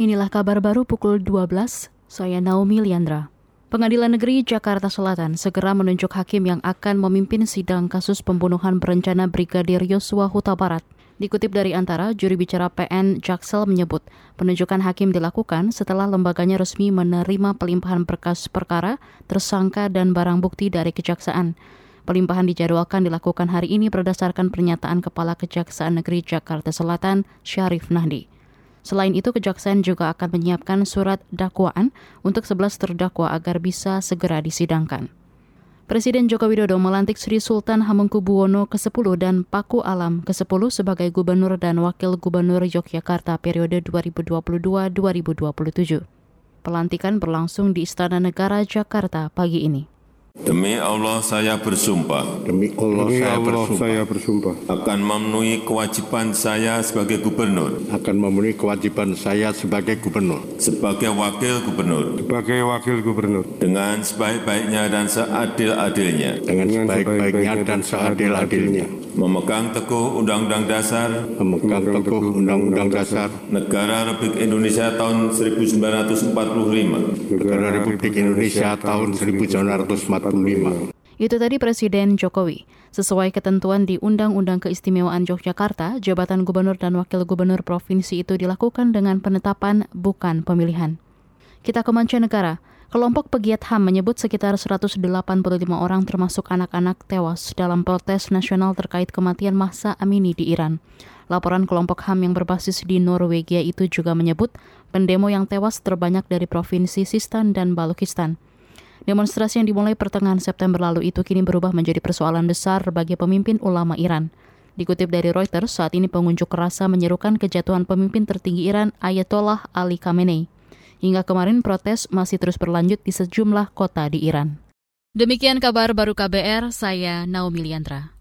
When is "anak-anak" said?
96.50-96.98